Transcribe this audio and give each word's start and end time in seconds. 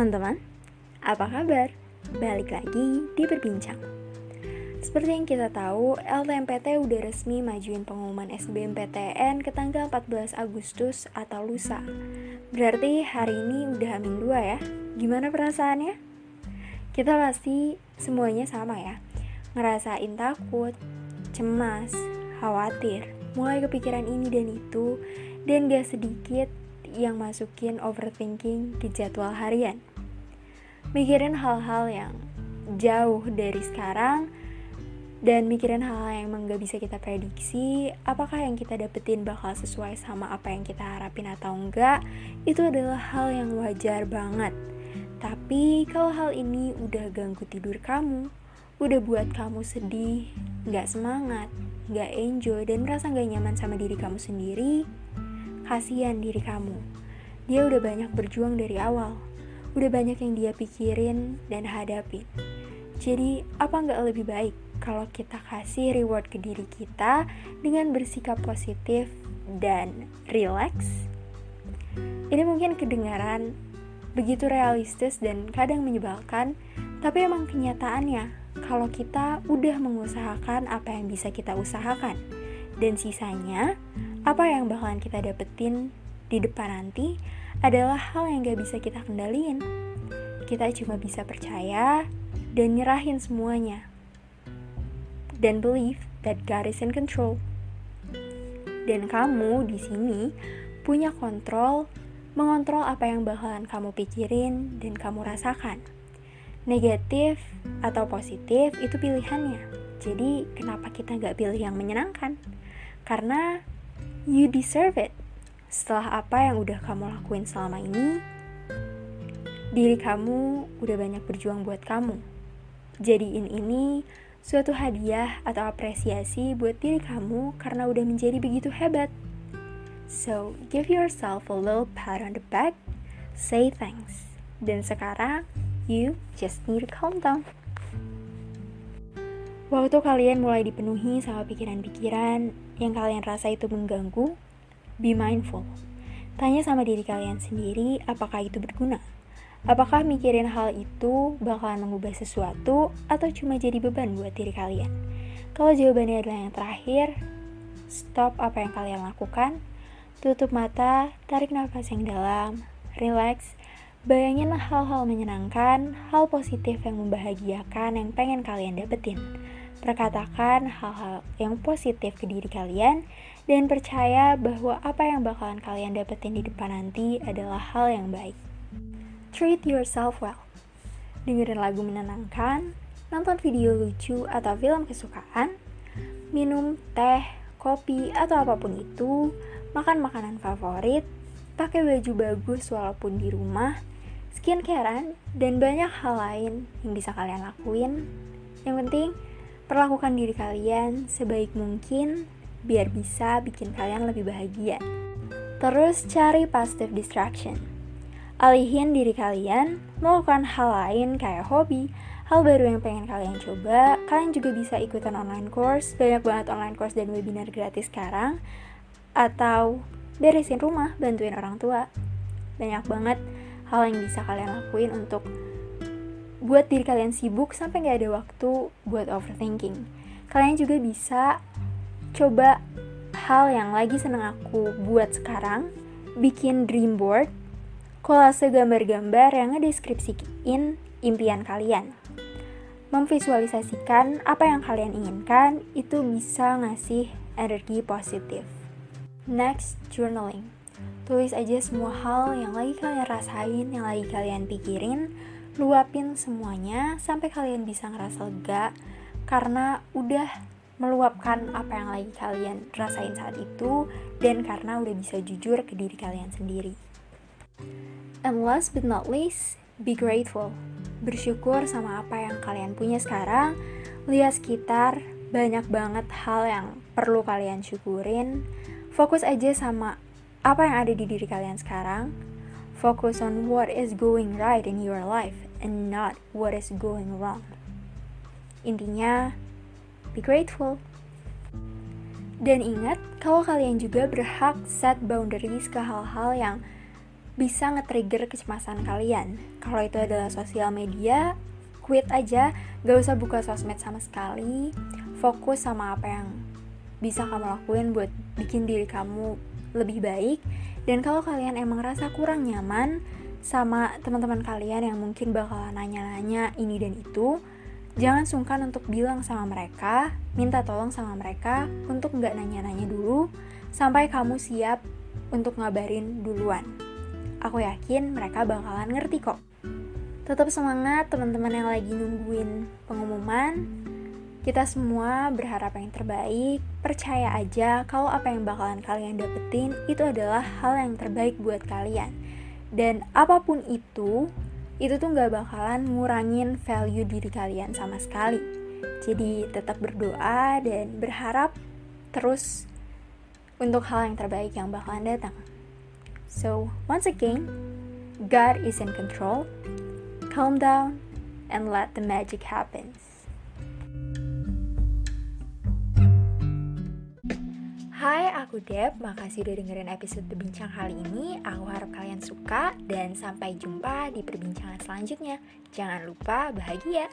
teman-teman, 0.00 0.40
apa 1.04 1.28
kabar? 1.28 1.68
Balik 2.24 2.56
lagi 2.56 3.04
di 3.12 3.22
Berbincang. 3.28 3.76
Seperti 4.80 5.12
yang 5.12 5.28
kita 5.28 5.52
tahu, 5.52 6.00
LTMPT 6.00 6.80
udah 6.80 7.04
resmi 7.04 7.44
majuin 7.44 7.84
pengumuman 7.84 8.32
SBMPTN 8.32 9.44
ke 9.44 9.52
tanggal 9.52 9.92
14 9.92 10.32
Agustus 10.40 11.04
atau 11.12 11.44
lusa. 11.44 11.84
Berarti 12.48 13.04
hari 13.04 13.44
ini 13.44 13.76
udah 13.76 14.00
amin 14.00 14.24
dua 14.24 14.56
ya. 14.56 14.58
Gimana 14.96 15.28
perasaannya? 15.28 15.92
Kita 16.96 17.20
pasti 17.20 17.76
semuanya 18.00 18.48
sama 18.48 18.80
ya. 18.80 19.04
Ngerasain 19.52 20.16
takut, 20.16 20.72
cemas, 21.36 21.92
khawatir. 22.40 23.04
Mulai 23.36 23.60
kepikiran 23.68 24.08
ini 24.08 24.32
dan 24.32 24.48
itu 24.48 24.96
Dan 25.44 25.68
gak 25.68 25.92
sedikit 25.92 26.48
yang 26.96 27.18
masukin 27.18 27.78
overthinking 27.82 28.78
di 28.78 28.88
jadwal 28.90 29.34
harian. 29.34 29.78
Mikirin 30.90 31.38
hal-hal 31.38 31.86
yang 31.90 32.14
jauh 32.78 33.22
dari 33.26 33.62
sekarang 33.62 34.30
dan 35.20 35.52
mikirin 35.52 35.84
hal-hal 35.84 36.08
yang 36.16 36.26
emang 36.32 36.48
gak 36.48 36.60
bisa 36.64 36.80
kita 36.80 36.96
prediksi 36.96 37.92
apakah 38.08 38.40
yang 38.40 38.56
kita 38.56 38.80
dapetin 38.80 39.20
bakal 39.20 39.52
sesuai 39.52 40.00
sama 40.00 40.32
apa 40.32 40.48
yang 40.48 40.64
kita 40.64 40.80
harapin 40.80 41.28
atau 41.28 41.52
enggak 41.52 42.00
itu 42.48 42.64
adalah 42.64 42.96
hal 42.96 43.28
yang 43.28 43.52
wajar 43.60 44.08
banget 44.08 44.56
tapi 45.20 45.84
kalau 45.84 46.08
hal 46.08 46.32
ini 46.32 46.72
udah 46.72 47.12
ganggu 47.12 47.44
tidur 47.44 47.76
kamu 47.84 48.32
udah 48.80 49.00
buat 49.04 49.28
kamu 49.36 49.60
sedih 49.60 50.32
gak 50.64 50.88
semangat 50.88 51.52
gak 51.92 52.10
enjoy 52.16 52.64
dan 52.64 52.88
merasa 52.88 53.12
gak 53.12 53.28
nyaman 53.28 53.60
sama 53.60 53.76
diri 53.76 54.00
kamu 54.00 54.16
sendiri 54.16 54.88
Kasihan 55.70 56.18
diri 56.18 56.42
kamu. 56.42 56.82
Dia 57.46 57.62
udah 57.62 57.78
banyak 57.78 58.10
berjuang 58.10 58.58
dari 58.58 58.74
awal. 58.74 59.14
Udah 59.78 59.86
banyak 59.86 60.18
yang 60.18 60.34
dia 60.34 60.50
pikirin 60.50 61.38
dan 61.46 61.62
hadapin. 61.62 62.26
Jadi, 62.98 63.46
apa 63.62 63.78
nggak 63.78 64.02
lebih 64.02 64.26
baik 64.26 64.50
kalau 64.82 65.06
kita 65.14 65.38
kasih 65.46 65.94
reward 65.94 66.26
ke 66.26 66.42
diri 66.42 66.66
kita 66.66 67.22
dengan 67.62 67.94
bersikap 67.94 68.42
positif 68.42 69.06
dan 69.62 70.10
relax? 70.26 71.06
Ini 72.34 72.42
mungkin 72.42 72.74
kedengaran 72.74 73.54
begitu 74.18 74.50
realistis 74.50 75.22
dan 75.22 75.54
kadang 75.54 75.86
menyebalkan, 75.86 76.58
tapi 76.98 77.30
emang 77.30 77.46
kenyataannya 77.46 78.58
kalau 78.66 78.90
kita 78.90 79.38
udah 79.46 79.78
mengusahakan 79.78 80.66
apa 80.66 80.98
yang 80.98 81.06
bisa 81.06 81.30
kita 81.30 81.54
usahakan, 81.54 82.18
dan 82.82 82.98
sisanya 82.98 83.78
apa 84.20 84.44
yang 84.44 84.68
bakalan 84.68 85.00
kita 85.00 85.24
dapetin 85.24 85.96
di 86.28 86.44
depan 86.44 86.68
nanti 86.68 87.16
adalah 87.64 87.96
hal 87.96 88.28
yang 88.28 88.44
gak 88.44 88.60
bisa 88.60 88.76
kita 88.76 89.00
kendaliin. 89.08 89.64
Kita 90.44 90.68
cuma 90.76 91.00
bisa 91.00 91.24
percaya 91.24 92.04
dan 92.52 92.68
nyerahin 92.76 93.16
semuanya. 93.16 93.88
Dan 95.40 95.64
believe 95.64 96.04
that 96.20 96.44
God 96.44 96.68
is 96.68 96.84
in 96.84 96.92
control. 96.92 97.40
Dan 98.84 99.08
kamu 99.08 99.64
di 99.64 99.80
sini 99.80 100.20
punya 100.84 101.16
kontrol 101.16 101.88
mengontrol 102.36 102.84
apa 102.84 103.08
yang 103.08 103.24
bakalan 103.24 103.64
kamu 103.64 103.96
pikirin 103.96 104.76
dan 104.84 105.00
kamu 105.00 105.24
rasakan. 105.24 105.80
Negatif 106.68 107.40
atau 107.80 108.04
positif 108.04 108.76
itu 108.84 109.00
pilihannya. 109.00 109.64
Jadi 109.96 110.44
kenapa 110.52 110.92
kita 110.92 111.16
nggak 111.16 111.40
pilih 111.40 111.56
yang 111.56 111.72
menyenangkan? 111.72 112.36
Karena 113.08 113.64
You 114.30 114.46
deserve 114.46 114.94
it. 114.94 115.10
Setelah 115.66 116.22
apa 116.22 116.38
yang 116.38 116.62
udah 116.62 116.78
kamu 116.86 117.18
lakuin 117.18 117.50
selama 117.50 117.82
ini, 117.82 118.22
diri 119.74 119.98
kamu 119.98 120.70
udah 120.78 120.96
banyak 121.02 121.18
berjuang 121.26 121.66
buat 121.66 121.82
kamu. 121.82 122.14
Jadiin 123.02 123.50
ini 123.50 124.06
suatu 124.38 124.70
hadiah 124.70 125.42
atau 125.42 125.66
apresiasi 125.66 126.54
buat 126.54 126.78
diri 126.78 127.02
kamu 127.02 127.58
karena 127.58 127.90
udah 127.90 128.06
menjadi 128.06 128.38
begitu 128.38 128.70
hebat. 128.70 129.10
So, 130.06 130.54
give 130.70 130.86
yourself 130.86 131.50
a 131.50 131.56
little 131.58 131.90
pat 131.98 132.22
on 132.22 132.38
the 132.38 132.44
back, 132.54 132.78
say 133.34 133.66
thanks. 133.66 134.30
Dan 134.62 134.86
sekarang, 134.86 135.42
you 135.90 136.14
just 136.38 136.62
need 136.70 136.86
to 136.86 136.90
calm 136.94 137.18
down. 137.18 137.42
Waktu 139.74 139.98
kalian 139.98 140.38
mulai 140.38 140.62
dipenuhi 140.62 141.18
sama 141.18 141.42
pikiran-pikiran 141.50 142.69
yang 142.80 142.96
kalian 142.96 143.22
rasa 143.22 143.52
itu 143.52 143.68
mengganggu, 143.68 144.34
be 144.96 145.12
mindful. 145.12 145.62
Tanya 146.40 146.64
sama 146.64 146.88
diri 146.88 147.04
kalian 147.04 147.36
sendiri 147.36 148.00
apakah 148.08 148.40
itu 148.40 148.56
berguna. 148.56 148.98
Apakah 149.68 150.00
mikirin 150.00 150.48
hal 150.48 150.72
itu 150.72 151.36
bakalan 151.36 151.84
mengubah 151.84 152.16
sesuatu 152.16 152.96
atau 153.12 153.28
cuma 153.28 153.60
jadi 153.60 153.76
beban 153.76 154.16
buat 154.16 154.32
diri 154.32 154.56
kalian? 154.56 154.88
Kalau 155.52 155.76
jawabannya 155.76 156.24
adalah 156.24 156.38
yang 156.48 156.54
terakhir, 156.56 157.06
stop 157.92 158.40
apa 158.40 158.64
yang 158.64 158.72
kalian 158.72 159.00
lakukan, 159.04 159.60
tutup 160.24 160.48
mata, 160.48 161.12
tarik 161.28 161.52
nafas 161.52 161.92
yang 161.92 162.08
dalam, 162.08 162.64
relax, 162.96 163.52
bayangin 164.08 164.56
hal-hal 164.56 165.04
menyenangkan, 165.04 165.92
hal 166.08 166.24
positif 166.32 166.80
yang 166.88 166.96
membahagiakan 166.96 168.00
yang 168.00 168.08
pengen 168.16 168.40
kalian 168.40 168.80
dapetin. 168.80 169.20
Perkatakan 169.80 170.68
hal-hal 170.68 171.24
yang 171.40 171.56
positif 171.56 172.12
ke 172.20 172.28
diri 172.28 172.46
kalian 172.52 173.08
dan 173.48 173.64
percaya 173.64 174.36
bahwa 174.36 174.76
apa 174.84 175.08
yang 175.08 175.24
bakalan 175.24 175.56
kalian 175.56 175.96
dapetin 175.96 176.36
di 176.36 176.44
depan 176.44 176.68
nanti 176.68 177.16
adalah 177.24 177.58
hal 177.58 177.88
yang 177.88 178.12
baik. 178.12 178.36
Treat 179.32 179.64
yourself 179.64 180.20
well. 180.20 180.36
Dengerin 181.24 181.56
lagu 181.56 181.80
menenangkan, 181.80 182.76
nonton 183.08 183.36
video 183.40 183.72
lucu 183.72 184.28
atau 184.28 184.52
film 184.54 184.84
kesukaan, 184.84 185.56
minum 186.30 186.76
teh, 186.92 187.24
kopi, 187.56 188.12
atau 188.12 188.44
apa 188.44 188.60
pun 188.60 188.76
itu, 188.76 189.32
makan 189.72 190.04
makanan 190.04 190.36
favorit, 190.38 191.04
pakai 191.56 191.84
baju 191.84 192.12
bagus 192.16 192.68
walaupun 192.68 193.16
di 193.20 193.32
rumah, 193.32 193.80
skincarean, 194.36 195.16
dan 195.36 195.60
banyak 195.60 195.88
hal 195.88 196.14
lain 196.16 196.52
yang 196.84 196.92
bisa 196.92 197.12
kalian 197.12 197.44
lakuin. 197.44 198.08
Yang 198.64 198.76
penting, 198.86 199.08
Perlakukan 199.70 200.18
diri 200.18 200.34
kalian 200.34 201.06
sebaik 201.06 201.54
mungkin 201.54 202.26
biar 202.66 202.90
bisa 202.90 203.38
bikin 203.38 203.70
kalian 203.70 204.02
lebih 204.02 204.26
bahagia. 204.26 204.82
Terus 205.62 206.10
cari 206.10 206.42
positive 206.50 206.90
distraction. 206.90 207.54
Alihin 208.42 208.90
diri 208.90 209.14
kalian 209.14 209.78
melakukan 210.02 210.42
hal 210.58 210.74
lain 210.74 211.22
kayak 211.22 211.46
hobi, 211.46 211.86
hal 212.26 212.42
baru 212.42 212.74
yang 212.74 212.82
pengen 212.82 213.06
kalian 213.06 213.38
coba. 213.38 213.94
Kalian 214.10 214.34
juga 214.34 214.50
bisa 214.50 214.74
ikutan 214.82 215.14
online 215.14 215.46
course, 215.46 215.94
banyak 215.94 216.26
banget 216.26 216.50
online 216.50 216.74
course 216.74 216.98
dan 216.98 217.06
webinar 217.14 217.46
gratis 217.54 217.86
sekarang. 217.86 218.42
Atau 219.14 219.86
beresin 220.18 220.58
rumah, 220.58 220.98
bantuin 220.98 221.38
orang 221.38 221.62
tua. 221.62 221.86
Banyak 222.58 222.90
banget 222.90 223.22
hal 223.70 223.86
yang 223.86 224.02
bisa 224.02 224.26
kalian 224.26 224.50
lakuin 224.50 224.90
untuk 224.98 225.22
buat 226.40 226.72
diri 226.72 226.82
kalian 226.82 227.12
sibuk 227.12 227.52
sampai 227.52 227.84
nggak 227.84 227.98
ada 228.00 228.08
waktu 228.24 228.50
buat 228.88 229.06
overthinking. 229.12 229.84
Kalian 230.32 230.56
juga 230.56 230.76
bisa 230.80 231.22
coba 232.16 232.64
hal 233.14 233.52
yang 233.52 233.70
lagi 233.76 234.00
seneng 234.00 234.24
aku 234.24 234.72
buat 234.82 235.12
sekarang, 235.14 235.68
bikin 236.16 236.64
dream 236.64 236.96
board, 236.96 237.28
kolase 238.00 238.48
gambar-gambar 238.48 239.30
yang 239.36 239.54
ngedeskripsiin 239.54 240.80
impian 241.04 241.44
kalian. 241.44 241.92
Memvisualisasikan 242.90 244.26
apa 244.26 244.50
yang 244.50 244.66
kalian 244.66 244.98
inginkan 244.98 245.62
itu 245.78 246.02
bisa 246.02 246.58
ngasih 246.58 247.12
energi 247.38 247.86
positif. 247.86 248.42
Next, 249.30 249.78
journaling. 249.94 250.50
Tulis 251.06 251.30
aja 251.30 251.62
semua 251.62 251.94
hal 251.94 252.34
yang 252.34 252.54
lagi 252.54 252.74
kalian 252.82 253.06
rasain, 253.06 253.66
yang 253.70 253.86
lagi 253.86 254.10
kalian 254.10 254.50
pikirin, 254.50 255.14
luapin 255.58 256.14
semuanya 256.14 257.00
sampai 257.02 257.32
kalian 257.32 257.66
bisa 257.66 257.90
ngerasa 257.90 258.30
lega 258.30 258.70
karena 259.26 259.82
udah 259.96 260.28
meluapkan 260.80 261.52
apa 261.52 261.72
yang 261.76 261.88
lagi 261.92 262.12
kalian 262.16 262.58
rasain 262.72 263.12
saat 263.12 263.36
itu 263.36 263.90
dan 264.22 264.46
karena 264.46 264.80
udah 264.80 264.94
bisa 264.96 265.18
jujur 265.20 265.60
ke 265.66 265.76
diri 265.76 265.96
kalian 265.98 266.32
sendiri. 266.32 266.78
And 268.24 268.44
last 268.44 268.72
but 268.72 268.86
not 268.86 269.08
least, 269.08 269.60
be 269.76 269.92
grateful. 269.92 270.54
Bersyukur 271.04 271.68
sama 271.68 272.00
apa 272.00 272.16
yang 272.20 272.36
kalian 272.40 272.72
punya 272.72 272.96
sekarang. 272.96 273.56
Lihat 274.08 274.40
sekitar, 274.40 275.04
banyak 275.32 275.68
banget 275.68 276.08
hal 276.24 276.42
yang 276.48 276.66
perlu 276.96 277.20
kalian 277.24 277.60
syukurin. 277.60 278.44
Fokus 278.92 279.20
aja 279.24 279.52
sama 279.52 280.00
apa 280.40 280.64
yang 280.64 280.76
ada 280.88 280.92
di 280.96 281.04
diri 281.04 281.28
kalian 281.28 281.60
sekarang 281.60 282.29
Focus 282.80 283.20
on 283.20 283.52
what 283.52 283.68
is 283.68 283.92
going 283.92 284.40
right 284.40 284.64
in 284.64 284.80
your 284.80 285.04
life 285.04 285.36
and 285.60 285.92
not 285.92 286.16
what 286.32 286.56
is 286.56 286.72
going 286.72 287.20
wrong. 287.20 287.44
Intinya, 288.64 289.36
be 290.16 290.24
grateful. 290.24 290.80
Dan 292.40 292.64
ingat, 292.64 292.96
kalau 293.20 293.44
kalian 293.44 293.76
juga 293.76 294.08
berhak 294.08 294.56
set 294.64 294.96
boundaries 295.04 295.68
ke 295.68 295.76
hal-hal 295.76 296.32
yang 296.32 296.56
bisa 297.36 297.68
nge-trigger 297.68 298.24
kecemasan 298.24 298.80
kalian. 298.88 299.36
Kalau 299.60 299.84
itu 299.84 300.00
adalah 300.00 300.32
sosial 300.32 300.72
media, 300.72 301.36
quit 301.84 302.08
aja, 302.08 302.56
gak 302.80 302.96
usah 302.96 303.12
buka 303.12 303.44
sosmed 303.44 303.76
sama 303.76 304.00
sekali. 304.00 304.72
Fokus 305.20 305.68
sama 305.68 305.92
apa 305.92 306.08
yang 306.08 306.32
bisa 307.04 307.28
kamu 307.28 307.44
lakuin 307.44 307.92
buat 307.92 308.08
bikin 308.40 308.64
diri 308.64 308.88
kamu 308.88 309.36
lebih 309.76 310.02
baik. 310.02 310.38
Dan 310.88 311.04
kalau 311.04 311.20
kalian 311.20 311.60
emang 311.60 311.84
rasa 311.84 312.10
kurang 312.10 312.48
nyaman 312.48 313.04
sama 313.40 313.96
teman-teman 314.04 314.44
kalian 314.44 314.84
yang 314.84 314.98
mungkin 315.00 315.32
bakalan 315.32 315.72
nanya-nanya 315.72 316.52
ini 316.60 316.76
dan 316.76 316.92
itu, 316.96 317.40
jangan 317.96 318.28
sungkan 318.28 318.60
untuk 318.64 318.84
bilang 318.88 319.24
sama 319.24 319.48
mereka, 319.48 320.12
minta 320.36 320.60
tolong 320.60 320.92
sama 320.92 321.16
mereka 321.16 321.68
untuk 321.88 322.12
nggak 322.16 322.36
nanya-nanya 322.36 322.84
dulu 322.84 323.32
sampai 323.72 324.10
kamu 324.12 324.36
siap 324.36 324.84
untuk 325.30 325.56
ngabarin 325.56 326.20
duluan. 326.20 326.66
Aku 327.40 327.64
yakin 327.64 328.12
mereka 328.12 328.44
bakalan 328.44 328.92
ngerti 328.92 329.24
kok. 329.24 329.40
Tetap 330.28 330.52
semangat 330.52 331.08
teman-teman 331.08 331.50
yang 331.50 331.68
lagi 331.72 331.90
nungguin 331.90 332.68
pengumuman. 332.84 333.79
Kita 334.40 334.64
semua 334.64 335.28
berharap 335.28 335.76
yang 335.76 335.92
terbaik. 335.92 336.64
Percaya 336.80 337.36
aja 337.36 337.84
kalau 337.84 338.08
apa 338.08 338.32
yang 338.32 338.48
bakalan 338.48 338.80
kalian 338.80 339.20
dapetin 339.20 339.76
itu 339.84 340.00
adalah 340.00 340.40
hal 340.40 340.80
yang 340.80 340.96
terbaik 340.96 341.36
buat 341.36 341.60
kalian. 341.68 342.16
Dan 342.72 343.04
apa 343.12 343.44
pun 343.44 343.60
itu, 343.68 344.32
itu 344.80 344.94
tuh 344.96 345.12
gak 345.12 345.36
bakalan 345.36 345.84
ngurangin 345.92 346.56
value 346.56 347.04
diri 347.04 347.28
kalian 347.28 347.76
sama 347.76 348.00
sekali. 348.00 348.40
Jadi 349.04 349.44
tetap 349.52 349.76
berdoa 349.76 350.56
dan 350.64 350.96
berharap 350.96 351.52
terus 352.16 352.64
untuk 353.60 353.92
hal 353.92 354.08
yang 354.08 354.16
terbaik 354.16 354.56
yang 354.56 354.72
bakalan 354.72 355.04
datang. 355.04 355.36
So, 356.32 356.72
once 356.88 357.04
again, 357.04 357.44
God 358.16 358.56
is 358.64 358.80
in 358.80 358.96
control. 358.96 359.44
Calm 360.32 360.56
down 360.56 360.96
and 361.52 361.68
let 361.68 361.92
the 361.92 362.00
magic 362.00 362.48
happen. 362.48 362.96
Hai, 368.00 368.32
aku 368.32 368.64
Deb. 368.64 368.96
Makasih 368.96 369.44
udah 369.44 369.60
dengerin 369.60 369.92
episode 369.92 370.24
Berbincang 370.24 370.72
kali 370.72 370.96
ini. 371.04 371.36
Aku 371.44 371.68
harap 371.68 371.92
kalian 371.92 372.16
suka 372.24 372.72
dan 372.88 373.12
sampai 373.12 373.60
jumpa 373.60 374.08
di 374.16 374.24
perbincangan 374.24 374.80
selanjutnya. 374.80 375.36
Jangan 375.68 376.08
lupa 376.08 376.48
bahagia. 376.48 377.12